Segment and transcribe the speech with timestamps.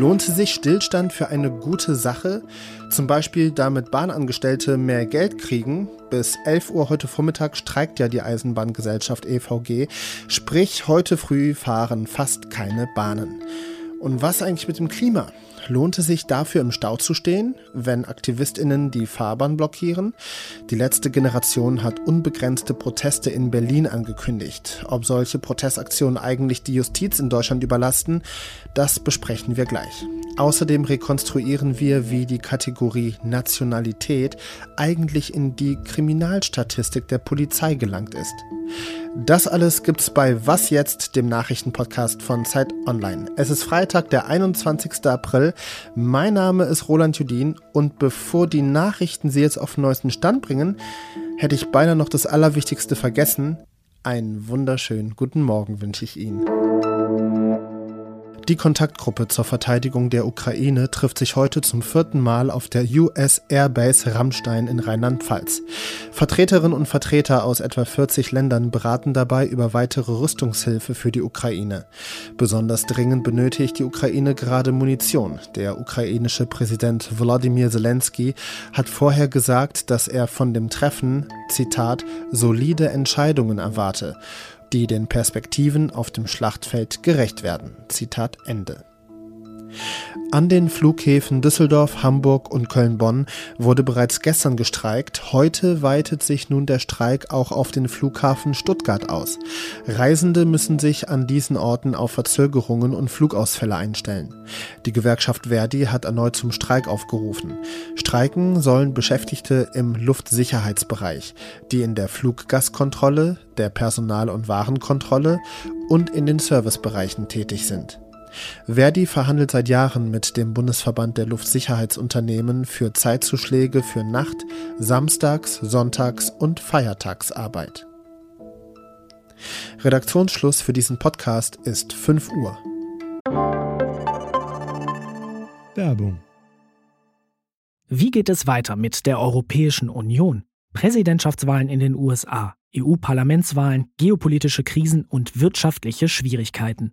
[0.00, 2.40] Lohnt sich Stillstand für eine gute Sache?
[2.88, 5.90] Zum Beispiel, damit Bahnangestellte mehr Geld kriegen?
[6.08, 9.88] Bis 11 Uhr heute Vormittag streikt ja die Eisenbahngesellschaft EVG.
[10.26, 13.42] Sprich, heute früh fahren fast keine Bahnen.
[13.98, 15.26] Und was eigentlich mit dem Klima?
[15.70, 20.14] Lohnt es sich dafür im Stau zu stehen, wenn AktivistInnen die Fahrbahn blockieren?
[20.68, 24.84] Die letzte Generation hat unbegrenzte Proteste in Berlin angekündigt.
[24.88, 28.22] Ob solche Protestaktionen eigentlich die Justiz in Deutschland überlasten,
[28.74, 30.04] das besprechen wir gleich.
[30.38, 34.36] Außerdem rekonstruieren wir, wie die Kategorie Nationalität
[34.76, 38.34] eigentlich in die Kriminalstatistik der Polizei gelangt ist.
[39.16, 43.26] Das alles gibt's bei Was jetzt, dem Nachrichtenpodcast von Zeit Online.
[43.36, 45.06] Es ist Freitag, der 21.
[45.06, 45.52] April.
[45.94, 50.42] Mein Name ist Roland Judin und bevor die Nachrichten Sie jetzt auf den neuesten Stand
[50.42, 50.76] bringen,
[51.38, 53.58] hätte ich beinahe noch das Allerwichtigste vergessen.
[54.02, 56.69] Einen wunderschönen guten Morgen wünsche ich Ihnen.
[58.48, 63.42] Die Kontaktgruppe zur Verteidigung der Ukraine trifft sich heute zum vierten Mal auf der US
[63.48, 65.62] Airbase Rammstein in Rheinland-Pfalz.
[66.10, 71.86] Vertreterinnen und Vertreter aus etwa 40 Ländern beraten dabei über weitere Rüstungshilfe für die Ukraine.
[72.36, 75.38] Besonders dringend benötigt die Ukraine gerade Munition.
[75.54, 78.34] Der ukrainische Präsident Volodymyr Zelensky
[78.72, 84.16] hat vorher gesagt, dass er von dem Treffen, Zitat, solide Entscheidungen erwarte
[84.72, 87.76] die den Perspektiven auf dem Schlachtfeld gerecht werden.
[87.88, 88.89] Zitat Ende.
[90.32, 93.26] An den Flughäfen Düsseldorf, Hamburg und Köln-Bonn
[93.58, 95.32] wurde bereits gestern gestreikt.
[95.32, 99.38] Heute weitet sich nun der Streik auch auf den Flughafen Stuttgart aus.
[99.88, 104.32] Reisende müssen sich an diesen Orten auf Verzögerungen und Flugausfälle einstellen.
[104.86, 107.58] Die Gewerkschaft Verdi hat erneut zum Streik aufgerufen.
[107.96, 111.34] Streiken sollen Beschäftigte im Luftsicherheitsbereich,
[111.72, 115.40] die in der Fluggastkontrolle, der Personal- und Warenkontrolle
[115.88, 118.00] und in den Servicebereichen tätig sind.
[118.66, 124.44] Verdi verhandelt seit Jahren mit dem Bundesverband der Luftsicherheitsunternehmen für Zeitzuschläge für Nacht-,
[124.78, 127.86] Samstags-, Sonntags- und Feiertagsarbeit.
[129.80, 132.58] Redaktionsschluss für diesen Podcast ist 5 Uhr.
[135.74, 136.20] Werbung.
[137.88, 140.44] Wie geht es weiter mit der Europäischen Union?
[140.72, 146.92] Präsidentschaftswahlen in den USA, EU-Parlamentswahlen, geopolitische Krisen und wirtschaftliche Schwierigkeiten.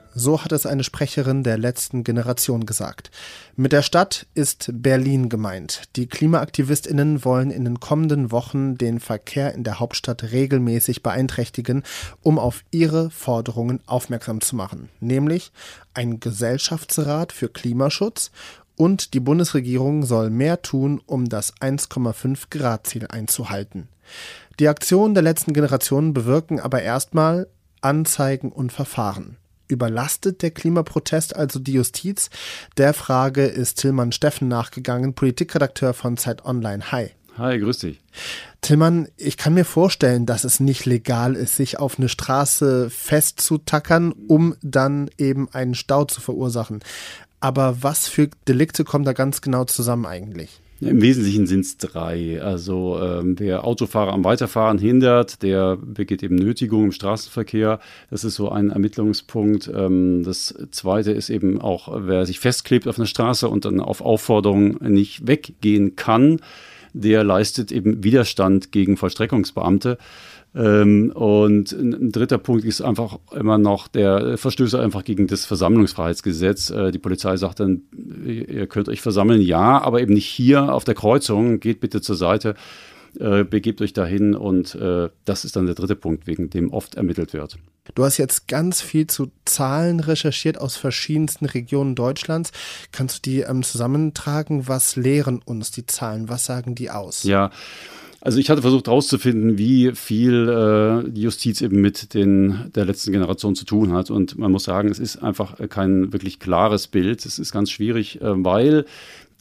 [0.13, 3.11] So hat es eine Sprecherin der letzten Generation gesagt.
[3.55, 5.83] Mit der Stadt ist Berlin gemeint.
[5.95, 11.83] Die Klimaaktivistinnen wollen in den kommenden Wochen den Verkehr in der Hauptstadt regelmäßig beeinträchtigen,
[12.21, 15.53] um auf ihre Forderungen aufmerksam zu machen, nämlich
[15.93, 18.31] ein Gesellschaftsrat für Klimaschutz
[18.75, 23.87] und die Bundesregierung soll mehr tun, um das 1,5 Grad Ziel einzuhalten.
[24.59, 27.47] Die Aktionen der letzten Generation bewirken aber erstmal
[27.81, 29.37] Anzeigen und Verfahren.
[29.71, 32.29] Überlastet der Klimaprotest also die Justiz?
[32.77, 36.91] Der Frage ist Tillmann Steffen nachgegangen, Politikredakteur von Zeit Online.
[36.91, 37.11] Hi.
[37.37, 38.01] Hi, grüß dich.
[38.59, 44.11] Tillmann, ich kann mir vorstellen, dass es nicht legal ist, sich auf eine Straße festzutackern,
[44.11, 46.83] um dann eben einen Stau zu verursachen.
[47.39, 50.61] Aber was für Delikte kommen da ganz genau zusammen eigentlich?
[50.81, 52.41] Im Wesentlichen sind es drei.
[52.41, 57.79] Also ähm, wer Autofahrer am Weiterfahren hindert, der begeht eben Nötigung im Straßenverkehr.
[58.09, 59.69] Das ist so ein Ermittlungspunkt.
[59.73, 64.01] Ähm, das zweite ist eben auch, wer sich festklebt auf einer Straße und dann auf
[64.01, 66.39] Aufforderung nicht weggehen kann,
[66.93, 69.97] der leistet eben Widerstand gegen Vollstreckungsbeamte.
[70.53, 76.71] Ähm, und ein dritter Punkt ist einfach immer noch der Verstöße einfach gegen das Versammlungsfreiheitsgesetz.
[76.71, 77.83] Äh, die Polizei sagt dann,
[78.25, 82.15] ihr könnt euch versammeln, ja, aber eben nicht hier auf der Kreuzung, geht bitte zur
[82.15, 82.55] Seite.
[83.19, 86.95] Äh, begebt euch dahin und äh, das ist dann der dritte Punkt, wegen dem oft
[86.95, 87.57] ermittelt wird.
[87.95, 92.51] Du hast jetzt ganz viel zu Zahlen recherchiert aus verschiedensten Regionen Deutschlands.
[92.91, 94.67] Kannst du die ähm, zusammentragen?
[94.67, 96.29] Was lehren uns die Zahlen?
[96.29, 97.23] Was sagen die aus?
[97.23, 97.51] Ja,
[98.21, 103.11] also ich hatte versucht herauszufinden, wie viel äh, die Justiz eben mit den, der letzten
[103.11, 104.11] Generation zu tun hat.
[104.11, 107.25] Und man muss sagen, es ist einfach kein wirklich klares Bild.
[107.25, 108.85] Es ist ganz schwierig, äh, weil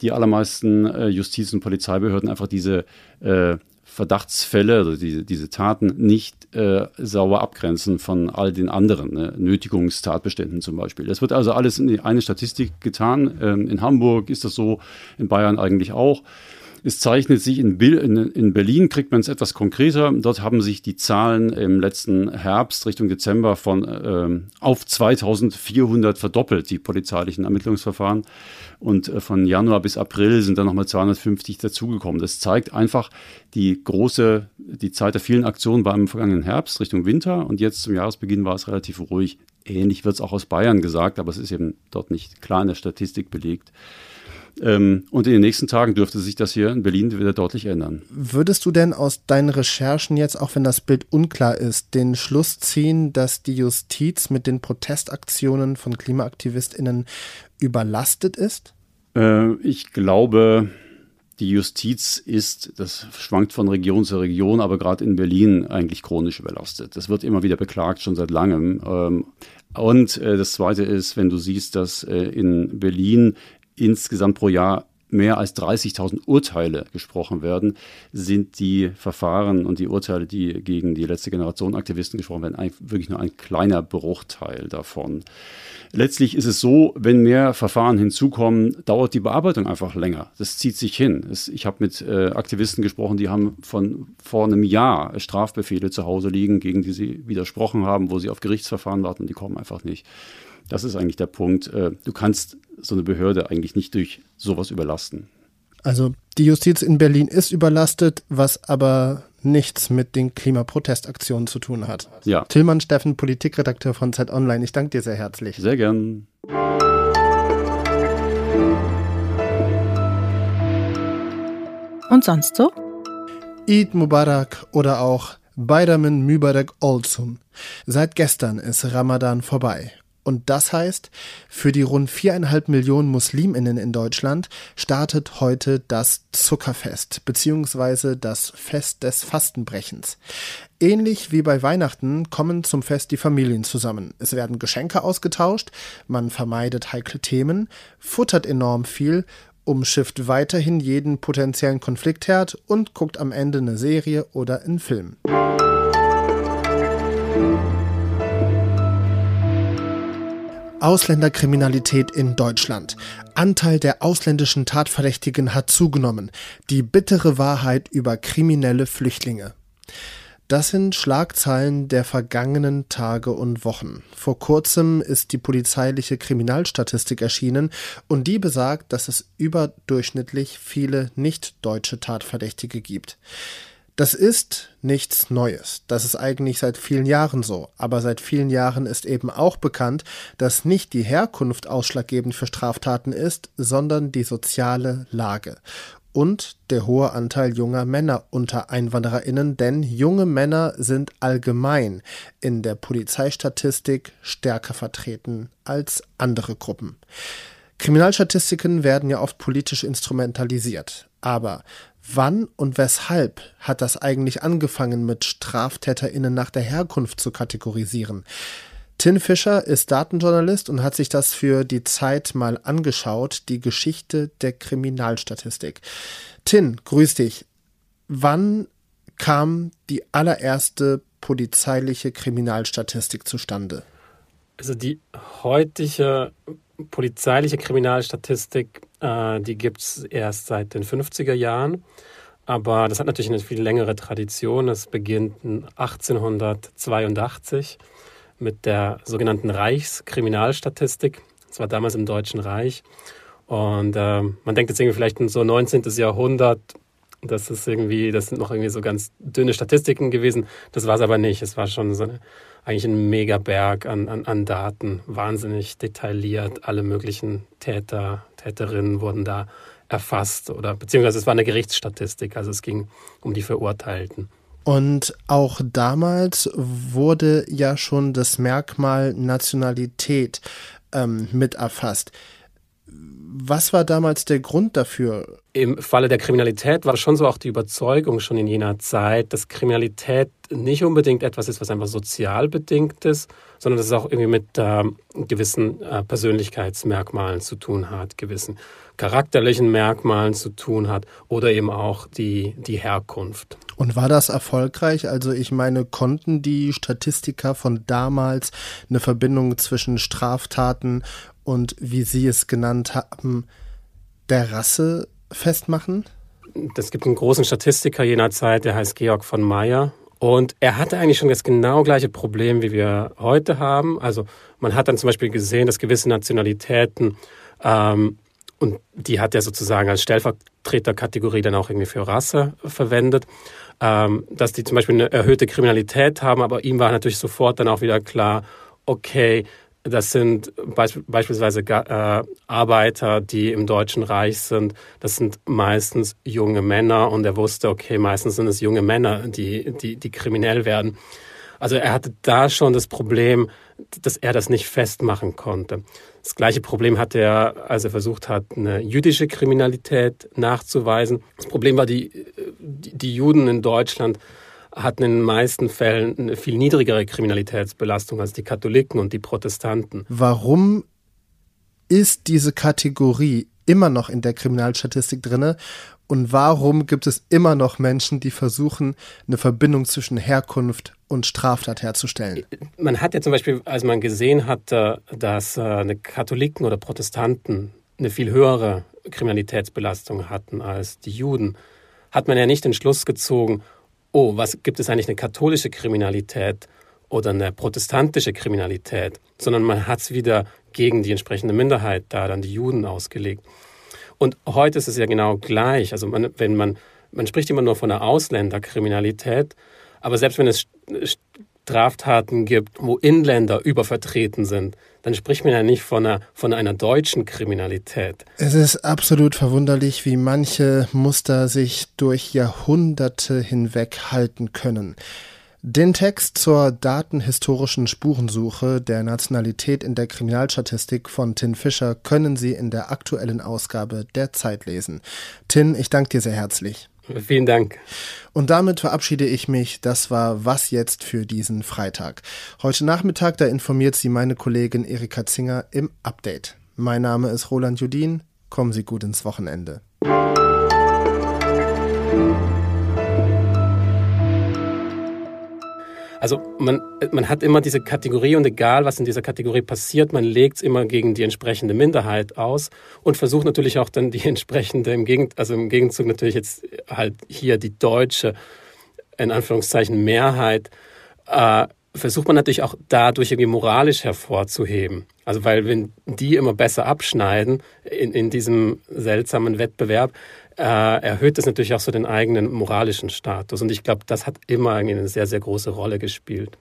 [0.02, 2.84] die allermeisten äh, Justiz- und Polizeibehörden einfach diese
[3.20, 9.34] äh, Verdachtsfälle, also diese, diese Taten, nicht äh, sauber abgrenzen von all den anderen ne?
[9.36, 11.06] Nötigungstatbeständen zum Beispiel.
[11.06, 13.38] Das wird also alles in eine Statistik getan.
[13.42, 14.78] Ähm, in Hamburg ist das so,
[15.18, 16.22] in Bayern eigentlich auch.
[16.82, 20.12] Es zeichnet sich in, in, in Berlin, kriegt man es etwas konkreter.
[20.12, 26.70] Dort haben sich die Zahlen im letzten Herbst Richtung Dezember von ähm, auf 2400 verdoppelt,
[26.70, 28.22] die polizeilichen Ermittlungsverfahren.
[28.78, 32.20] Und äh, von Januar bis April sind dann nochmal 250 dazugekommen.
[32.20, 33.10] Das zeigt einfach
[33.54, 37.82] die große, die Zeit der vielen Aktionen war im vergangenen Herbst Richtung Winter und jetzt
[37.82, 39.38] zum Jahresbeginn war es relativ ruhig.
[39.66, 42.68] Ähnlich wird es auch aus Bayern gesagt, aber es ist eben dort nicht klar in
[42.68, 43.72] der Statistik belegt.
[44.60, 48.02] Ähm, und in den nächsten Tagen dürfte sich das hier in Berlin wieder deutlich ändern.
[48.10, 52.58] Würdest du denn aus deinen Recherchen jetzt, auch wenn das Bild unklar ist, den Schluss
[52.58, 57.06] ziehen, dass die Justiz mit den Protestaktionen von KlimaaktivistInnen
[57.58, 58.74] überlastet ist?
[59.16, 60.70] Äh, ich glaube,
[61.40, 66.38] die Justiz ist, das schwankt von Region zu Region, aber gerade in Berlin eigentlich chronisch
[66.38, 66.96] überlastet.
[66.96, 68.80] Das wird immer wieder beklagt, schon seit langem.
[68.86, 69.24] Ähm,
[69.74, 73.36] und äh, das Zweite ist, wenn du siehst, dass äh, in Berlin
[73.76, 77.76] insgesamt pro Jahr mehr als 30.000 Urteile gesprochen werden,
[78.12, 83.08] sind die Verfahren und die Urteile, die gegen die letzte Generation Aktivisten gesprochen werden, wirklich
[83.08, 85.24] nur ein kleiner Bruchteil davon.
[85.92, 90.30] Letztlich ist es so, wenn mehr Verfahren hinzukommen, dauert die Bearbeitung einfach länger.
[90.38, 91.26] Das zieht sich hin.
[91.52, 96.28] Ich habe mit äh, Aktivisten gesprochen, die haben von vor einem Jahr Strafbefehle zu Hause
[96.28, 100.06] liegen, gegen die sie widersprochen haben, wo sie auf Gerichtsverfahren warten, die kommen einfach nicht.
[100.70, 101.66] Das ist eigentlich der Punkt.
[101.74, 105.28] Äh, du kannst so eine Behörde eigentlich nicht durch sowas überlasten.
[105.82, 111.88] Also die Justiz in Berlin ist überlastet, was aber nichts mit den Klimaprotestaktionen zu tun
[111.88, 112.08] hat.
[112.24, 112.44] Ja.
[112.44, 115.56] Tillmann Steffen, Politikredakteur von Zeit Online, ich danke dir sehr herzlich.
[115.56, 116.26] Sehr gern.
[122.10, 122.70] Und sonst so?
[123.68, 127.40] Eid Mubarak oder auch Bayramin Mübarek Olsun.
[127.86, 131.10] Seit gestern ist Ramadan vorbei und das heißt,
[131.48, 139.02] für die rund viereinhalb Millionen Musliminnen in Deutschland startet heute das Zuckerfest beziehungsweise das Fest
[139.02, 140.18] des Fastenbrechens.
[140.78, 144.14] Ähnlich wie bei Weihnachten kommen zum Fest die Familien zusammen.
[144.18, 145.70] Es werden Geschenke ausgetauscht,
[146.06, 147.68] man vermeidet heikle Themen,
[147.98, 149.24] futtert enorm viel
[149.64, 155.16] umschifft weiterhin jeden potenziellen Konfliktherd und guckt am Ende eine Serie oder einen Film.
[160.80, 162.96] Ausländerkriminalität in Deutschland.
[163.34, 166.30] Anteil der ausländischen Tatverdächtigen hat zugenommen.
[166.70, 169.54] Die bittere Wahrheit über kriminelle Flüchtlinge.
[170.48, 174.02] Das sind Schlagzeilen der vergangenen Tage und Wochen.
[174.16, 177.70] Vor kurzem ist die polizeiliche Kriminalstatistik erschienen
[178.08, 183.16] und die besagt, dass es überdurchschnittlich viele nicht-deutsche Tatverdächtige gibt.
[184.00, 185.82] Das ist nichts Neues.
[185.86, 187.68] Das ist eigentlich seit vielen Jahren so.
[187.76, 190.04] Aber seit vielen Jahren ist eben auch bekannt,
[190.38, 195.58] dass nicht die Herkunft ausschlaggebend für Straftaten ist, sondern die soziale Lage.
[196.12, 202.00] Und der hohe Anteil junger Männer unter Einwandererinnen, denn junge Männer sind allgemein
[202.40, 206.96] in der Polizeistatistik stärker vertreten als andere Gruppen.
[207.76, 211.09] Kriminalstatistiken werden ja oft politisch instrumentalisiert.
[211.20, 211.62] Aber
[212.12, 218.24] Wann und weshalb hat das eigentlich angefangen, mit StraftäterInnen nach der Herkunft zu kategorisieren?
[218.98, 224.30] Tin Fischer ist Datenjournalist und hat sich das für die Zeit mal angeschaut, die Geschichte
[224.40, 225.80] der Kriminalstatistik.
[226.44, 227.46] Tin, grüß dich.
[228.08, 228.66] Wann
[229.16, 233.84] kam die allererste polizeiliche Kriminalstatistik zustande?
[234.58, 235.00] Also die
[235.42, 236.32] heutige
[236.90, 241.82] polizeiliche Kriminalstatistik, äh, die gibt es erst seit den 50er Jahren.
[242.46, 244.68] Aber das hat natürlich eine viel längere Tradition.
[244.68, 245.36] Es beginnt
[245.76, 247.78] 1882
[248.38, 251.22] mit der sogenannten Reichskriminalstatistik.
[251.48, 252.82] Das war damals im Deutschen Reich.
[253.46, 255.82] Und äh, man denkt jetzt irgendwie vielleicht in so 19.
[255.96, 256.60] Jahrhundert,
[257.22, 260.46] das ist irgendwie, das sind noch irgendwie so ganz dünne Statistiken gewesen.
[260.72, 261.42] Das war es aber nicht.
[261.42, 262.20] Es war schon so eine
[262.64, 266.64] eigentlich ein Megaberg an, an, an Daten, wahnsinnig detailliert.
[266.64, 269.46] Alle möglichen Täter, Täterinnen wurden da
[269.88, 272.88] erfasst oder beziehungsweise es war eine Gerichtsstatistik, also es ging
[273.20, 274.28] um die Verurteilten.
[274.62, 280.40] Und auch damals wurde ja schon das Merkmal Nationalität
[280.92, 282.12] ähm, mit erfasst.
[283.32, 285.40] Was war damals der Grund dafür?
[285.52, 289.48] im Falle der Kriminalität war schon so auch die Überzeugung schon in jener Zeit, dass
[289.48, 294.26] Kriminalität nicht unbedingt etwas ist, was einfach sozial bedingt ist, sondern dass es auch irgendwie
[294.26, 294.84] mit äh,
[295.14, 298.58] gewissen äh, Persönlichkeitsmerkmalen zu tun hat, gewissen
[298.96, 303.56] charakterlichen Merkmalen zu tun hat oder eben auch die, die Herkunft.
[303.76, 305.08] Und war das erfolgreich?
[305.08, 308.50] Also ich meine, konnten die Statistiker von damals
[308.90, 311.02] eine Verbindung zwischen Straftaten
[311.44, 313.46] und, wie Sie es genannt haben,
[314.28, 316.04] der Rasse festmachen?
[316.76, 319.92] Es gibt einen großen Statistiker jener Zeit, der heißt Georg von Meyer.
[320.18, 324.00] Und er hatte eigentlich schon das genau gleiche Problem, wie wir heute haben.
[324.00, 324.26] Also
[324.58, 327.16] man hat dann zum Beispiel gesehen, dass gewisse Nationalitäten,
[327.62, 328.18] ähm,
[328.58, 333.26] und die hat er sozusagen als Stellvertreterkategorie dann auch irgendwie für Rasse verwendet,
[333.80, 337.68] ähm, dass die zum Beispiel eine erhöhte Kriminalität haben, aber ihm war natürlich sofort dann
[337.68, 338.44] auch wieder klar,
[338.84, 339.46] okay,
[339.82, 344.74] das sind beisp beispielsweise äh, Arbeiter, die im Deutschen Reich sind.
[345.00, 349.72] Das sind meistens junge Männer und er wusste, okay, meistens sind es junge Männer, die,
[349.72, 350.98] die, die kriminell werden.
[351.58, 353.50] Also er hatte da schon das Problem,
[354.02, 355.82] dass er das nicht festmachen konnte.
[356.22, 361.22] Das gleiche Problem hatte er, als er versucht hat, eine jüdische Kriminalität nachzuweisen.
[361.36, 362.26] Das Problem war, die,
[362.58, 364.18] die, die Juden in Deutschland
[364.82, 370.04] hatten in den meisten Fällen eine viel niedrigere Kriminalitätsbelastung als die Katholiken und die Protestanten.
[370.08, 370.84] Warum
[371.88, 375.56] ist diese Kategorie immer noch in der Kriminalstatistik drinne
[376.06, 378.96] und warum gibt es immer noch Menschen, die versuchen,
[379.28, 382.44] eine Verbindung zwischen Herkunft und Straftat herzustellen?
[382.78, 387.72] Man hat ja zum Beispiel, als man gesehen hat, dass äh, eine Katholiken oder Protestanten
[387.98, 391.56] eine viel höhere Kriminalitätsbelastung hatten als die Juden,
[392.10, 393.62] hat man ja nicht den Schluss gezogen,
[394.12, 396.68] oh, was gibt es eigentlich eine katholische Kriminalität
[397.08, 402.42] oder eine protestantische Kriminalität, sondern man hat es wieder gegen die entsprechende Minderheit da, dann
[402.42, 403.44] die Juden ausgelegt.
[404.18, 405.92] Und heute ist es ja genau gleich.
[405.92, 406.78] Also man, wenn man,
[407.10, 409.56] man spricht immer nur von der Ausländerkriminalität,
[410.00, 410.66] aber selbst wenn es
[411.70, 416.74] Straftaten gibt, wo Inländer übervertreten sind, dann spricht man ja nicht von einer, von einer
[416.74, 418.24] deutschen Kriminalität.
[418.38, 424.96] Es ist absolut verwunderlich, wie manche Muster sich durch Jahrhunderte hinweg halten können.
[425.62, 432.52] Den Text zur datenhistorischen Spurensuche der Nationalität in der Kriminalstatistik von Tin Fischer können Sie
[432.52, 435.02] in der aktuellen Ausgabe der Zeit lesen.
[435.48, 436.89] Tin, ich danke dir sehr herzlich.
[437.18, 437.78] Vielen Dank.
[438.32, 439.80] Und damit verabschiede ich mich.
[439.80, 442.22] Das war Was jetzt für diesen Freitag.
[442.62, 446.56] Heute Nachmittag, da informiert Sie meine Kollegin Erika Zinger im Update.
[446.76, 448.22] Mein Name ist Roland Judin.
[448.48, 449.80] Kommen Sie gut ins Wochenende.
[456.20, 460.22] Also man, man hat immer diese Kategorie und egal, was in dieser Kategorie passiert, man
[460.22, 462.68] legt es immer gegen die entsprechende Minderheit aus
[463.02, 467.14] und versucht natürlich auch dann die entsprechende, im Gegend, also im Gegenzug natürlich jetzt halt
[467.26, 468.34] hier die deutsche,
[469.16, 470.70] in Anführungszeichen, Mehrheit,
[471.26, 475.06] äh, versucht man natürlich auch dadurch irgendwie moralisch hervorzuheben.
[475.24, 480.12] Also weil wenn die immer besser abschneiden in, in diesem seltsamen Wettbewerb,
[480.60, 483.62] äh, erhöht es natürlich auch so den eigenen moralischen Status.
[483.62, 486.58] Und ich glaube, das hat immer eine sehr, sehr große Rolle gespielt.